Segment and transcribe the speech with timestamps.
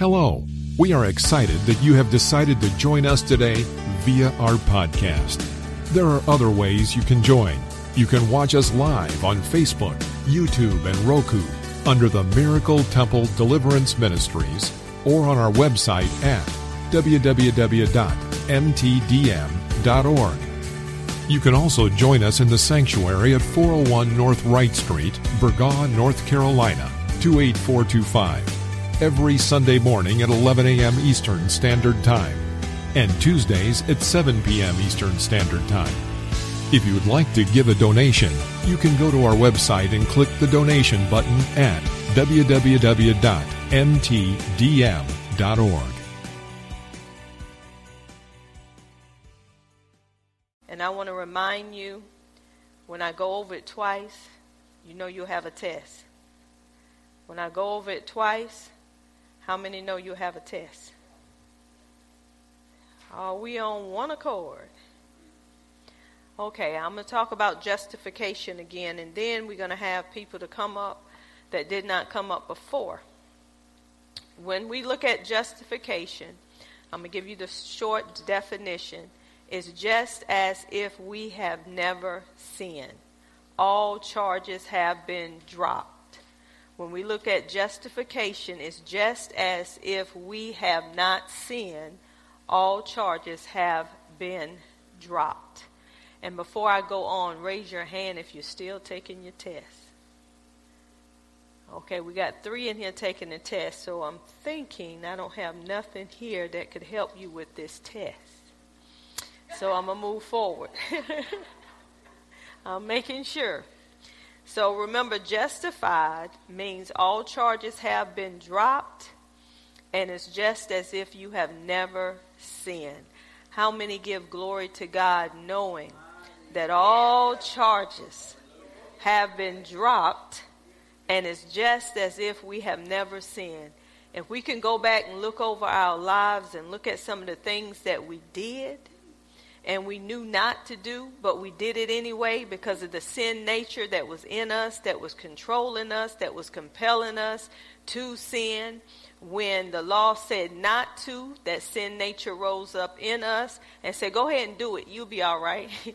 [0.00, 0.42] Hello.
[0.78, 3.64] We are excited that you have decided to join us today
[4.00, 5.46] via our podcast.
[5.92, 7.58] There are other ways you can join.
[7.96, 11.42] You can watch us live on Facebook, YouTube, and Roku
[11.84, 14.72] under the Miracle Temple Deliverance Ministries
[15.04, 16.46] or on our website at
[16.90, 17.30] www.mtdm.org.
[21.30, 26.26] You can also join us in the sanctuary at 401 North Wright Street, Burgaw, North
[26.26, 26.90] Carolina,
[27.20, 28.59] 28425,
[29.00, 30.94] every Sunday morning at 11 a.m.
[31.00, 32.38] Eastern Standard Time
[32.94, 34.74] and Tuesdays at 7 p.m.
[34.80, 35.94] Eastern Standard Time.
[36.72, 38.32] If you would like to give a donation,
[38.64, 41.82] you can go to our website and click the donation button at
[42.14, 43.20] www.mtdm.org.
[50.68, 52.02] And I want to remind you
[52.86, 54.28] when I go over it twice,
[54.86, 56.04] you know you'll have a test.
[57.26, 58.68] When I go over it twice,
[59.50, 60.92] how many know you'll have a test?
[63.12, 64.68] Are we on one accord?
[66.38, 70.38] Okay, I'm going to talk about justification again, and then we're going to have people
[70.38, 71.02] to come up
[71.50, 73.00] that did not come up before.
[74.40, 76.28] When we look at justification,
[76.92, 79.10] I'm going to give you the short definition.
[79.48, 82.92] It's just as if we have never sinned.
[83.58, 85.99] All charges have been dropped.
[86.80, 91.98] When we look at justification, it's just as if we have not sinned
[92.48, 93.86] all charges have
[94.18, 94.56] been
[94.98, 95.64] dropped.
[96.22, 99.66] And before I go on, raise your hand if you're still taking your test.
[101.70, 105.56] Okay, we got three in here taking the test, so I'm thinking I don't have
[105.56, 108.16] nothing here that could help you with this test.
[109.58, 110.70] So I'm going to move forward.
[112.64, 113.64] I'm making sure.
[114.52, 119.10] So remember, justified means all charges have been dropped,
[119.92, 123.06] and it's just as if you have never sinned.
[123.50, 125.92] How many give glory to God knowing
[126.52, 128.34] that all charges
[128.98, 130.42] have been dropped
[131.08, 133.70] and it's just as if we have never sinned?
[134.12, 137.26] If we can go back and look over our lives and look at some of
[137.26, 138.80] the things that we did
[139.64, 143.44] and we knew not to do, but we did it anyway because of the sin
[143.44, 147.50] nature that was in us, that was controlling us, that was compelling us
[147.86, 148.80] to sin
[149.20, 154.14] when the law said not to, that sin nature rose up in us and said,
[154.14, 155.68] Go ahead and do it, you'll be all right.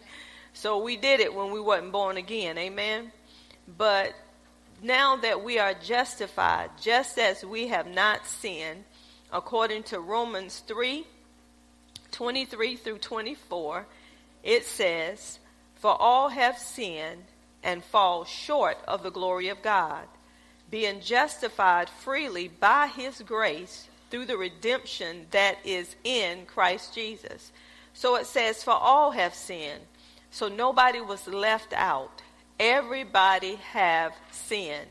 [0.53, 3.11] so we did it when we wasn't born again, amen.
[3.77, 4.13] But
[4.83, 8.83] now that we are justified, just as we have not sinned,
[9.31, 11.05] according to Romans 3
[12.15, 13.85] 23 through 24,
[14.43, 15.39] it says,
[15.75, 17.25] For all have sinned
[17.61, 20.05] and fall short of the glory of God
[20.71, 27.51] being justified freely by his grace through the redemption that is in Christ Jesus.
[27.93, 29.81] So it says, For all have sinned.
[30.31, 32.21] So nobody was left out.
[32.59, 34.87] Everybody have sinned.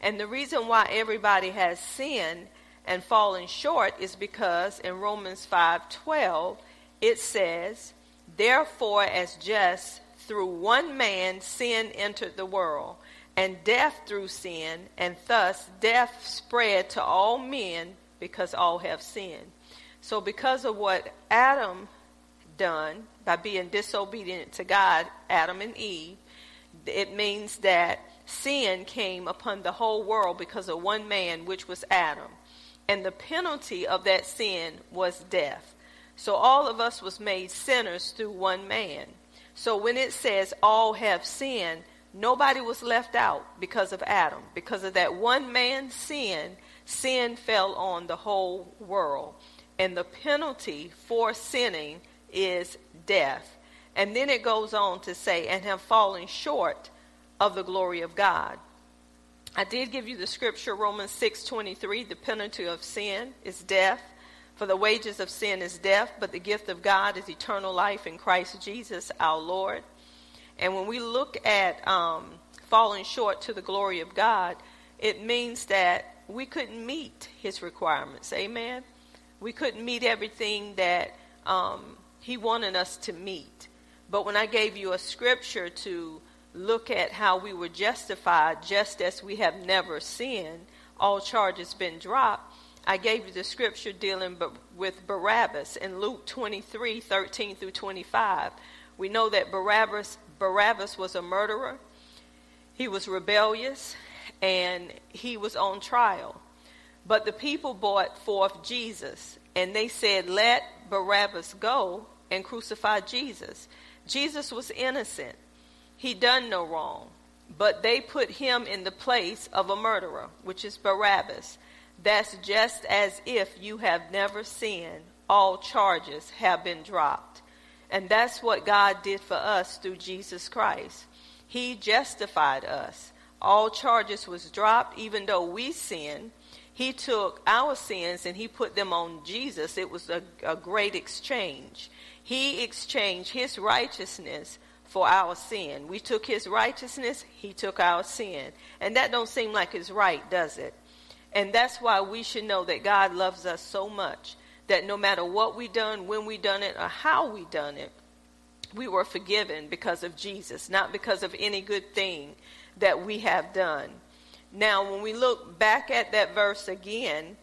[0.00, 2.48] And the reason why everybody has sinned
[2.84, 6.58] and falling short is because in Romans 5:12
[7.00, 7.92] it says,
[8.36, 12.96] "Therefore as just through one man sin entered the world,
[13.36, 19.50] and death through sin, and thus death spread to all men because all have sinned.
[20.00, 21.88] So, because of what Adam
[22.56, 26.16] done by being disobedient to God, Adam and Eve,
[26.86, 31.84] it means that sin came upon the whole world because of one man, which was
[31.90, 32.30] Adam.
[32.88, 35.74] And the penalty of that sin was death.
[36.16, 39.06] So all of us was made sinners through one man.
[39.54, 41.82] So when it says all have sinned,
[42.16, 44.38] Nobody was left out because of Adam.
[44.54, 46.52] Because of that one man's sin,
[46.84, 49.34] sin fell on the whole world.
[49.80, 52.00] And the penalty for sinning
[52.32, 53.58] is death.
[53.96, 56.88] And then it goes on to say, and have fallen short
[57.40, 58.58] of the glory of God.
[59.56, 64.02] I did give you the scripture, Romans 6.23, the penalty of sin is death.
[64.56, 68.04] For the wages of sin is death, but the gift of God is eternal life
[68.06, 69.84] in Christ Jesus our Lord.
[70.58, 72.24] And when we look at um,
[72.68, 74.56] falling short to the glory of God,
[74.98, 78.32] it means that we couldn't meet his requirements.
[78.32, 78.82] Amen?
[79.38, 81.14] We couldn't meet everything that
[81.46, 83.68] um, he wanted us to meet.
[84.10, 86.20] But when I gave you a scripture to
[86.54, 90.66] look at how we were justified, just as we have never sinned,
[90.98, 92.54] all charges been dropped,
[92.86, 94.36] I gave you the scripture dealing
[94.76, 98.52] with Barabbas in Luke 23 13 through 25.
[98.98, 101.78] We know that Barabbas Barabbas was a murderer,
[102.74, 103.94] he was rebellious,
[104.42, 106.40] and he was on trial.
[107.06, 113.68] But the people brought forth Jesus, and they said, Let Barabbas go and crucify Jesus.
[114.06, 115.36] Jesus was innocent.
[115.96, 117.08] He done no wrong.
[117.56, 121.58] But they put him in the place of a murderer, which is Barabbas.
[122.02, 125.04] That's just as if you have never sinned.
[125.28, 127.42] All charges have been dropped.
[127.90, 131.04] And that's what God did for us through Jesus Christ.
[131.46, 133.12] He justified us.
[133.40, 136.32] All charges was dropped even though we sinned
[136.74, 139.78] he took our sins and he put them on Jesus.
[139.78, 141.88] It was a, a great exchange.
[142.20, 144.58] He exchanged his righteousness
[144.94, 145.88] for our sin.
[145.88, 148.52] We took his righteousness, he took our sin.
[148.80, 150.72] And that don't seem like it's right, does it?
[151.32, 154.36] And that's why we should know that God loves us so much
[154.68, 157.90] that no matter what we done, when we done it, or how we done it,
[158.72, 162.36] we were forgiven because of Jesus, not because of any good thing
[162.78, 163.90] that we have done.
[164.52, 167.36] Now, when we look back at that verse again,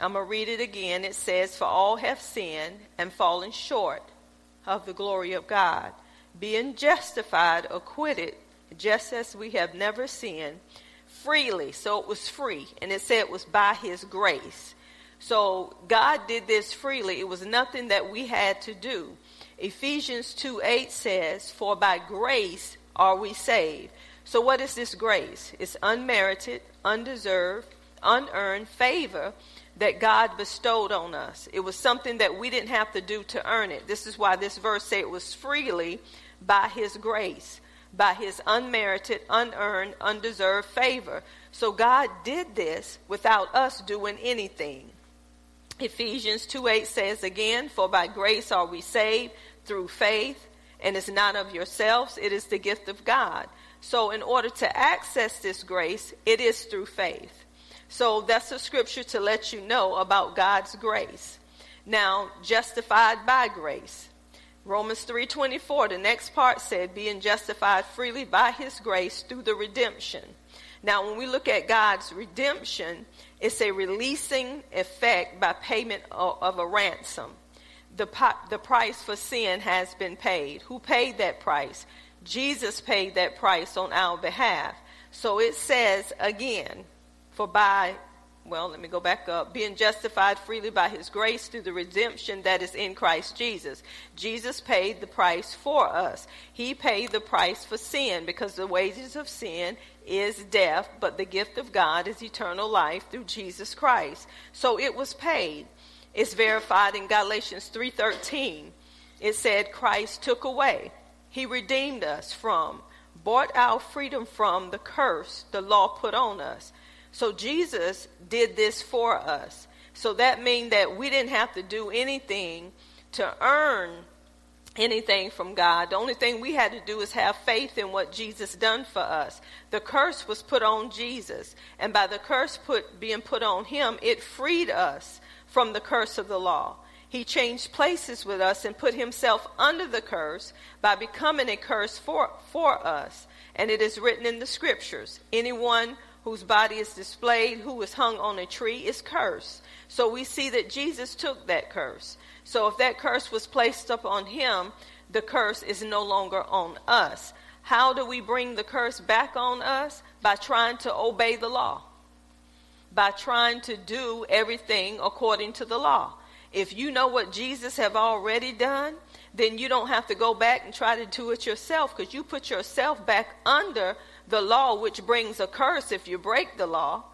[0.00, 1.04] I'm going to read it again.
[1.04, 4.02] It says, For all have sinned and fallen short
[4.66, 5.92] of the glory of God,
[6.38, 8.34] being justified, acquitted,
[8.76, 10.58] just as we have never sinned,
[11.06, 11.72] freely.
[11.72, 12.66] So it was free.
[12.82, 14.74] And it said it was by his grace.
[15.18, 17.20] So God did this freely.
[17.20, 19.16] It was nothing that we had to do.
[19.58, 23.92] Ephesians 2 8 says, For by grace are we saved
[24.24, 25.52] so, what is this grace?
[25.58, 27.68] It's unmerited, undeserved,
[28.02, 29.34] unearned favor
[29.76, 31.46] that God bestowed on us.
[31.52, 33.86] It was something that we didn't have to do to earn it.
[33.86, 36.00] This is why this verse says it was freely
[36.46, 37.60] by His grace,
[37.92, 41.22] by His unmerited, unearned, undeserved favor.
[41.52, 44.90] So, God did this without us doing anything.
[45.80, 49.32] Ephesians 2 8 says again, For by grace are we saved
[49.64, 50.46] through faith,
[50.80, 53.48] and it's not of yourselves, it is the gift of God
[53.84, 57.44] so, in order to access this grace, it is through faith.
[57.90, 61.38] So, that's a scripture to let you know about God's grace.
[61.84, 64.08] Now, justified by grace.
[64.64, 70.22] Romans 3:24, the next part said being justified freely by his grace through the redemption.
[70.82, 73.06] Now, when we look at God's redemption,
[73.40, 77.30] it's a releasing effect by payment of a ransom.
[77.96, 78.08] The,
[78.50, 80.62] the price for sin has been paid.
[80.62, 81.86] Who paid that price?
[82.22, 84.74] Jesus paid that price on our behalf.
[85.10, 86.84] So it says again,
[87.30, 87.94] for by,
[88.44, 92.42] well, let me go back up, being justified freely by his grace through the redemption
[92.42, 93.82] that is in Christ Jesus.
[94.16, 96.26] Jesus paid the price for us.
[96.52, 99.76] He paid the price for sin because the wages of sin
[100.06, 104.28] is death, but the gift of God is eternal life through Jesus Christ.
[104.52, 105.66] So it was paid.
[106.12, 108.72] It's verified in Galatians 3:13.
[109.20, 110.92] It said Christ took away
[111.34, 112.80] he redeemed us from,
[113.24, 116.72] bought our freedom from the curse the law put on us.
[117.14, 119.68] So Jesus did this for us.
[119.92, 122.72] So that means that we didn't have to do anything
[123.12, 123.98] to earn
[124.74, 125.90] anything from God.
[125.90, 128.98] The only thing we had to do is have faith in what Jesus done for
[128.98, 129.40] us.
[129.70, 133.96] The curse was put on Jesus, and by the curse put being put on him,
[134.02, 136.78] it freed us from the curse of the law.
[137.08, 140.52] He changed places with us and put himself under the curse
[140.82, 143.28] by becoming a curse for, for us.
[143.54, 148.16] And it is written in the scriptures anyone whose body is displayed, who is hung
[148.16, 149.62] on a tree, is cursed.
[149.88, 152.16] So we see that Jesus took that curse.
[152.44, 154.72] So if that curse was placed upon him,
[155.10, 157.34] the curse is no longer on us.
[157.62, 160.02] How do we bring the curse back on us?
[160.22, 161.82] By trying to obey the law,
[162.92, 166.14] by trying to do everything according to the law.
[166.52, 168.94] If you know what Jesus have already done,
[169.34, 172.22] then you don't have to go back and try to do it yourself because you
[172.22, 173.96] put yourself back under
[174.28, 177.04] the law, which brings a curse if you break the law.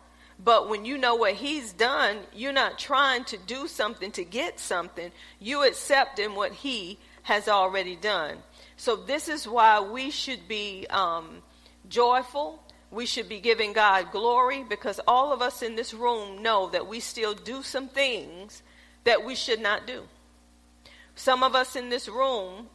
[0.43, 4.59] But when you know what he's done, you're not trying to do something to get
[4.59, 5.12] something.
[5.38, 8.38] You accept in what he has already done.
[8.76, 11.43] So this is why we should be um,
[11.88, 12.62] joyful.
[12.90, 16.87] We should be giving God glory because all of us in this room know that
[16.87, 18.62] we still do some things
[19.05, 20.05] that we should not do.
[21.14, 22.69] Some of us in this room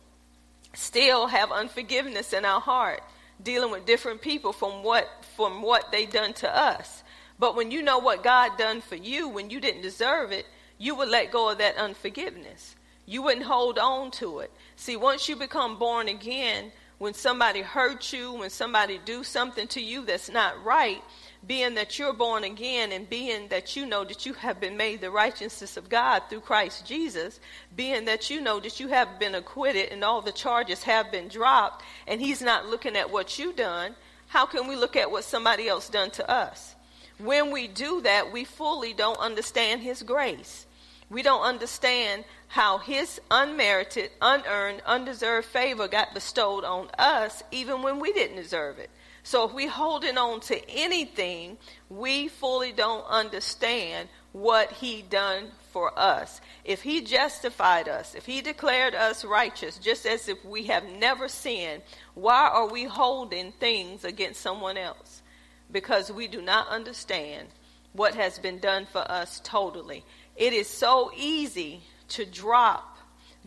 [0.74, 3.02] still have unforgiveness in our heart,
[3.44, 7.04] dealing with different people from what from what they done to us.
[7.38, 10.46] But when you know what God done for you when you didn't deserve it,
[10.78, 12.76] you would let go of that unforgiveness.
[13.06, 14.52] You wouldn't hold on to it.
[14.76, 19.82] See, once you become born again, when somebody hurts you, when somebody do something to
[19.82, 21.02] you that's not right,
[21.48, 25.02] being that you're born again and being that you know that you have been made
[25.02, 27.40] the righteousness of God through Christ Jesus,
[27.76, 31.28] being that you know that you have been acquitted and all the charges have been
[31.28, 33.96] dropped and he's not looking at what you've done,
[34.28, 36.76] how can we look at what somebody else done to us?
[37.18, 40.66] When we do that, we fully don't understand His grace.
[41.10, 48.00] We don't understand how His unmerited, unearned, undeserved favor got bestowed on us even when
[48.00, 48.90] we didn't deserve it.
[49.26, 51.58] So if we're holding on to anything,
[51.90, 56.42] we fully don't understand what he done for us.
[56.64, 61.28] If he justified us, if he declared us righteous, just as if we have never
[61.28, 61.82] sinned,
[62.14, 65.24] why are we holding things against someone else?
[65.72, 67.48] Because we do not understand
[67.94, 70.06] what has been done for us totally.
[70.36, 72.95] It is so easy to drop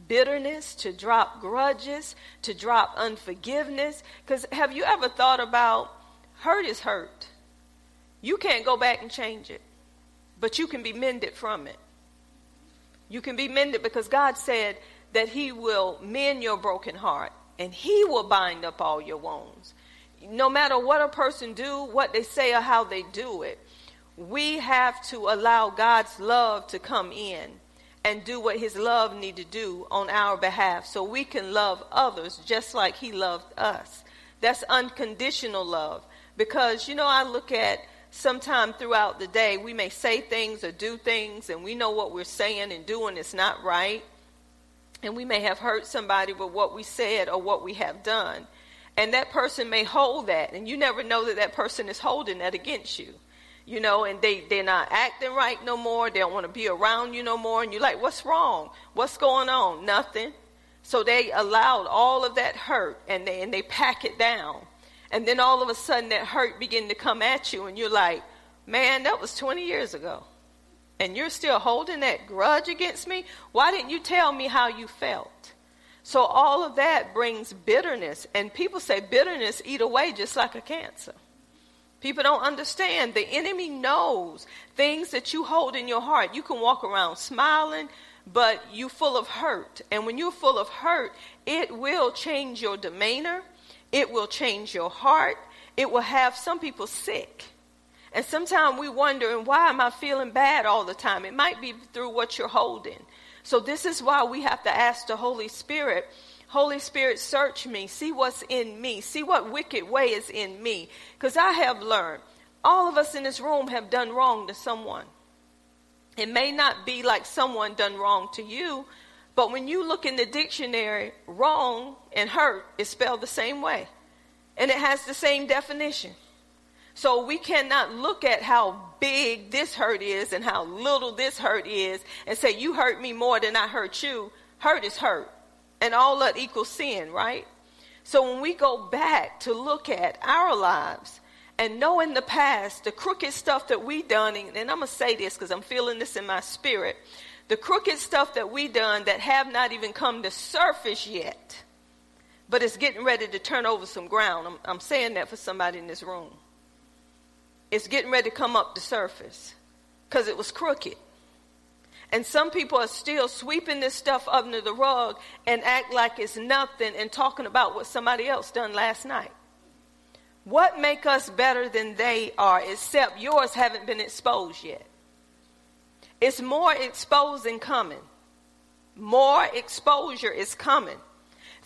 [0.06, 4.02] bitterness, to drop grudges, to drop unforgiveness.
[4.24, 5.90] Because have you ever thought about
[6.40, 7.28] hurt is hurt?
[8.20, 9.62] You can't go back and change it,
[10.40, 11.76] but you can be mended from it.
[13.08, 14.76] You can be mended because God said
[15.12, 19.74] that He will mend your broken heart and He will bind up all your wounds.
[20.22, 23.58] No matter what a person do, what they say, or how they do it,
[24.16, 27.52] we have to allow God's love to come in
[28.04, 31.82] and do what his love need to do on our behalf so we can love
[31.90, 34.04] others just like he loved us.
[34.40, 36.04] That's unconditional love.
[36.36, 40.70] Because, you know, I look at sometime throughout the day, we may say things or
[40.70, 44.04] do things, and we know what we're saying and doing is not right.
[45.02, 48.46] And we may have hurt somebody with what we said or what we have done.
[48.96, 52.38] And that person may hold that, and you never know that that person is holding
[52.38, 53.14] that against you
[53.68, 56.08] you know, and they, they're not acting right no more.
[56.08, 57.62] They don't want to be around you no more.
[57.62, 58.70] And you're like, what's wrong?
[58.94, 59.84] What's going on?
[59.84, 60.32] Nothing.
[60.82, 64.62] So they allowed all of that hurt and they, and they pack it down.
[65.10, 67.90] And then all of a sudden that hurt begin to come at you and you're
[67.90, 68.22] like,
[68.66, 70.24] man, that was 20 years ago.
[70.98, 73.26] And you're still holding that grudge against me?
[73.52, 75.52] Why didn't you tell me how you felt?
[76.02, 78.26] So all of that brings bitterness.
[78.34, 81.12] And people say bitterness eat away just like a cancer.
[82.00, 83.14] People don't understand.
[83.14, 86.34] The enemy knows things that you hold in your heart.
[86.34, 87.88] You can walk around smiling,
[88.32, 89.80] but you're full of hurt.
[89.90, 91.12] And when you're full of hurt,
[91.46, 93.42] it will change your demeanor,
[93.90, 95.38] it will change your heart,
[95.76, 97.44] it will have some people sick.
[98.12, 101.24] And sometimes we wonder, why am I feeling bad all the time?
[101.24, 103.02] It might be through what you're holding.
[103.42, 106.06] So, this is why we have to ask the Holy Spirit
[106.48, 110.88] Holy Spirit, search me, see what's in me, see what wicked way is in me.
[111.12, 112.22] Because I have learned,
[112.64, 115.04] all of us in this room have done wrong to someone.
[116.16, 118.86] It may not be like someone done wrong to you,
[119.34, 123.86] but when you look in the dictionary, wrong and hurt is spelled the same way.
[124.56, 126.12] And it has the same definition.
[126.94, 131.66] So we cannot look at how big this hurt is and how little this hurt
[131.66, 134.32] is and say, You hurt me more than I hurt you.
[134.58, 135.30] Hurt is hurt
[135.80, 137.46] and all that equals sin, right?
[138.04, 141.20] So when we go back to look at our lives
[141.58, 145.14] and know in the past the crooked stuff that we done, and, I'm gonna say
[145.16, 146.96] this because I'm feeling this in my spirit,
[147.48, 151.62] the crooked stuff that we done that have not even come to surface yet,
[152.48, 154.46] but it's getting ready to turn over some ground.
[154.46, 156.30] I'm, I'm saying that for somebody in this room.
[157.70, 159.54] It's getting ready to come up the surface
[160.08, 160.96] because it was crooked.
[162.10, 166.36] And some people are still sweeping this stuff under the rug and act like it's
[166.36, 169.30] nothing and talking about what somebody else done last night.
[170.44, 174.86] What make us better than they are except yours haven't been exposed yet?
[176.20, 178.00] It's more exposing coming.
[178.96, 180.96] More exposure is coming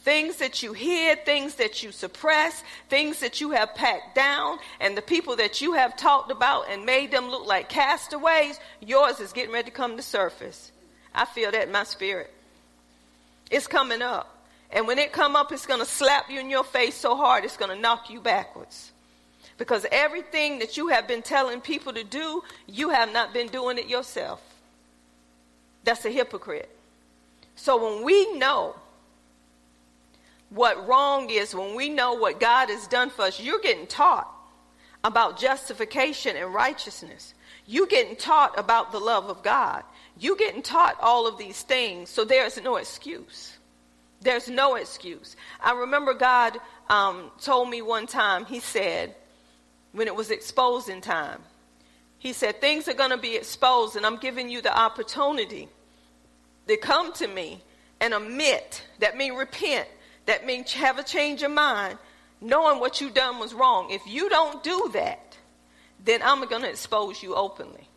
[0.03, 4.97] things that you hid, things that you suppress, things that you have packed down, and
[4.97, 9.33] the people that you have talked about and made them look like castaways, yours is
[9.33, 10.73] getting ready to come to surface.
[11.15, 12.33] I feel that in my spirit.
[13.51, 14.29] It's coming up.
[14.71, 17.45] And when it come up, it's going to slap you in your face so hard,
[17.45, 18.91] it's going to knock you backwards.
[19.59, 23.79] Because everything that you have been telling people to do, you have not been doing
[23.79, 24.41] it yourself.
[25.85, 26.71] That's a hypocrite.
[27.55, 28.75] So when we know
[30.55, 33.41] what wrong is when we know what God has done for us.
[33.41, 34.29] You're getting taught
[35.03, 37.35] about justification and righteousness.
[37.67, 39.83] You're getting taught about the love of God.
[40.19, 43.57] You're getting taught all of these things, so there's no excuse.
[44.21, 45.37] There's no excuse.
[45.61, 49.15] I remember God um, told me one time, He said,
[49.93, 51.41] when it was exposing time,
[52.19, 55.69] He said, Things are going to be exposed, and I'm giving you the opportunity
[56.69, 57.63] to come to me
[58.01, 59.89] and admit, that means repent,
[60.27, 61.99] that means have a change of mind,
[62.41, 63.91] knowing what you done was wrong.
[63.91, 65.37] If you don't do that,
[66.05, 67.89] then I'm going to expose you openly.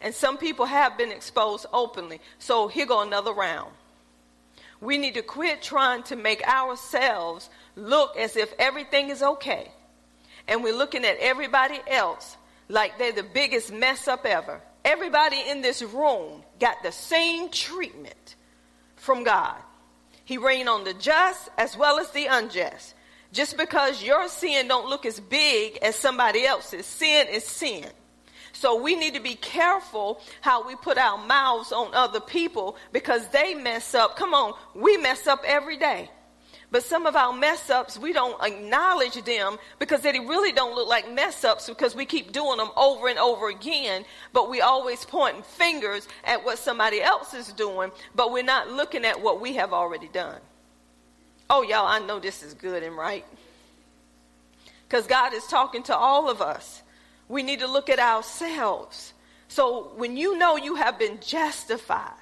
[0.00, 2.20] And some people have been exposed openly.
[2.38, 3.72] So here go another round.
[4.80, 9.70] We need to quit trying to make ourselves look as if everything is okay.
[10.48, 12.36] And we're looking at everybody else
[12.68, 14.60] like they're the biggest mess up ever.
[14.84, 18.36] Everybody in this room got the same treatment
[18.96, 19.56] from God.
[20.26, 22.94] He rained on the just as well as the unjust.
[23.32, 27.86] Just because your sin don't look as big as somebody else's, sin is sin.
[28.52, 33.28] So we need to be careful how we put our mouths on other people because
[33.28, 34.16] they mess up.
[34.16, 36.10] Come on, we mess up every day.
[36.70, 40.88] But some of our mess ups, we don't acknowledge them because they really don't look
[40.88, 44.04] like mess ups because we keep doing them over and over again.
[44.32, 49.04] But we always pointing fingers at what somebody else is doing, but we're not looking
[49.04, 50.40] at what we have already done.
[51.48, 53.24] Oh, y'all, I know this is good and right.
[54.88, 56.82] Because God is talking to all of us.
[57.28, 59.12] We need to look at ourselves.
[59.48, 62.12] So when you know you have been justified,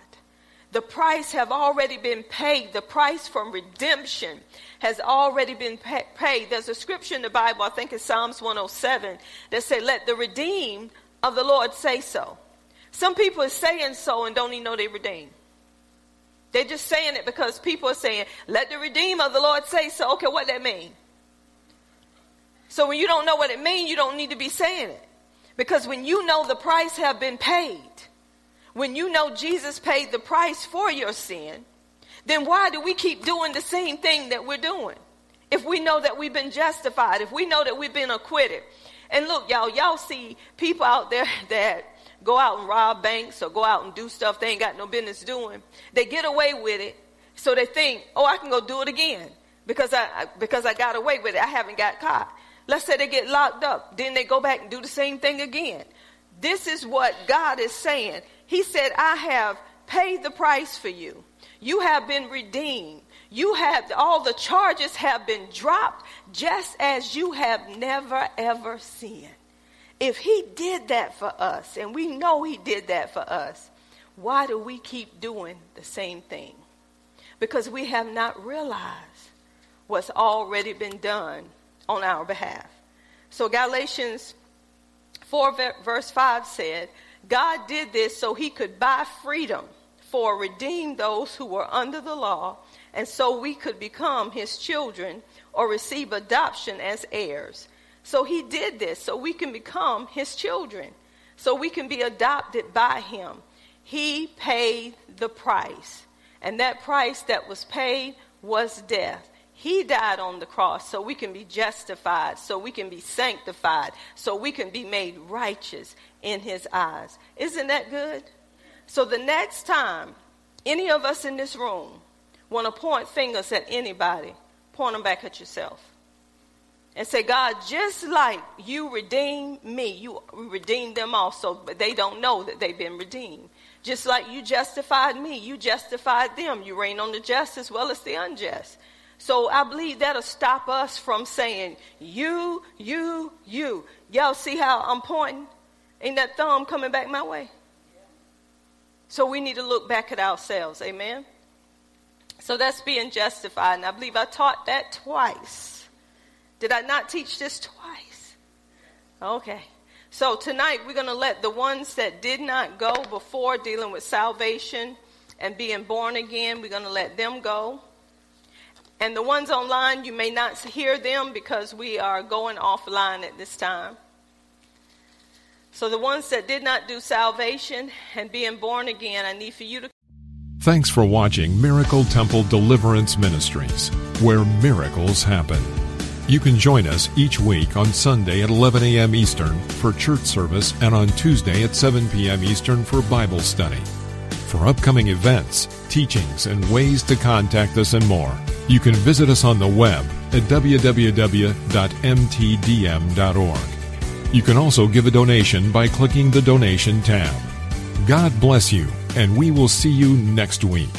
[0.75, 2.73] the price have already been paid.
[2.73, 4.41] The price from redemption
[4.81, 6.51] has already been paid.
[6.51, 9.19] There's a scripture in the Bible, I think it's Psalms 107,
[9.51, 10.91] that say, let the redeemed
[11.23, 12.37] of the Lord say so.
[12.91, 15.31] Some people are saying so and don't even know they're redeemed.
[16.51, 19.91] They're just saying it because people are saying, let the redeemed of the Lord say
[19.91, 20.15] so.
[20.15, 20.91] Okay, what that mean?
[22.69, 25.09] So when you don't know what it means, you don't need to be saying it.
[25.57, 27.79] Because when you know the price have been paid,
[28.75, 31.65] when you know Jesus paid the price for your sin,
[32.27, 34.97] then why do we keep doing the same thing that we're doing?
[35.51, 38.63] If we know that we've been justified, if we know that we've been acquitted.
[39.11, 41.85] And look, y'all, y'all see people out there that
[42.25, 44.87] go out and rob banks or go out and do stuff they ain't got no
[44.87, 45.63] business doing.
[45.93, 46.97] They get away with it,
[47.37, 49.29] so they think, oh, I can go do it again
[49.67, 51.43] because I because I got away with it.
[51.43, 52.33] I haven't got caught.
[52.67, 55.43] Let's say they get locked up, then they go back and do the same thing
[55.43, 55.85] again.
[56.41, 58.23] This is what God is saying.
[58.47, 61.25] He said, I have paid the price for you.
[61.61, 63.03] You have been redeemed.
[63.31, 69.29] You have, all the charges have been dropped just as you have never ever sinned.
[69.99, 73.71] If he did that for us, and we know he did that for us,
[74.17, 76.55] why do we keep doing the same thing?
[77.41, 79.31] Because we have not realized
[79.87, 81.45] what's already been done
[81.89, 82.71] on our behalf.
[83.31, 84.35] So Galatians
[85.27, 86.89] 4 verse 5 said,
[87.29, 89.65] God did this so he could buy freedom
[89.99, 92.59] for redeem those who were under the law,
[92.93, 97.69] and so we could become his children or receive adoption as heirs.
[98.03, 100.91] So he did this so we can become his children,
[101.37, 103.39] so we can be adopted by him.
[103.83, 106.05] He paid the price,
[106.41, 109.29] and that price that was paid was death.
[109.65, 113.93] He died on the cross so we can be justified, so we can be sanctified,
[114.15, 117.19] so we can be made righteous in His eyes.
[117.39, 118.25] Isn't that good?
[118.87, 120.17] So the next time
[120.67, 121.93] any of us in this room
[122.51, 124.35] want to point fingers at anybody,
[124.75, 125.83] point them back at yourself.
[126.95, 132.21] And say, God, just like you redeemed me, you redeemed them also, but they don't
[132.21, 133.49] know that they've been redeemed.
[133.83, 136.63] Just like you justified me, you justified them.
[136.63, 138.77] You rain on the just as well as the unjust.
[139.19, 143.85] So I believe that'll stop us from saying, you, you, you.
[144.11, 145.47] Y'all see how I'm pointing?
[146.01, 147.51] Ain't that thumb coming back my way?
[149.09, 150.83] So we need to look back at ourselves.
[150.83, 151.25] Amen?
[152.41, 153.77] So that's being justified.
[153.77, 155.89] And I believe I taught that twice.
[156.59, 158.35] Did I not teach this twice?
[159.23, 159.63] Okay.
[160.11, 164.03] So tonight we're going to let the ones that did not go before dealing with
[164.03, 164.97] salvation
[165.39, 167.81] and being born again, we're going to let them go.
[169.01, 173.37] And the ones online, you may not hear them because we are going offline at
[173.39, 173.97] this time.
[175.73, 179.65] So the ones that did not do salvation and being born again, I need for
[179.65, 179.91] you to.
[180.61, 183.89] Thanks for watching Miracle Temple Deliverance Ministries,
[184.23, 185.61] where miracles happen.
[186.27, 189.15] You can join us each week on Sunday at 11 a.m.
[189.15, 192.43] Eastern for church service and on Tuesday at 7 p.m.
[192.43, 193.83] Eastern for Bible study.
[194.47, 198.33] For upcoming events, teachings, and ways to contact us and more,
[198.69, 201.55] you can visit us on the web at www.mtdm.org.
[204.35, 207.35] You can also give a donation by clicking the donation tab.
[208.07, 210.91] God bless you, and we will see you next week.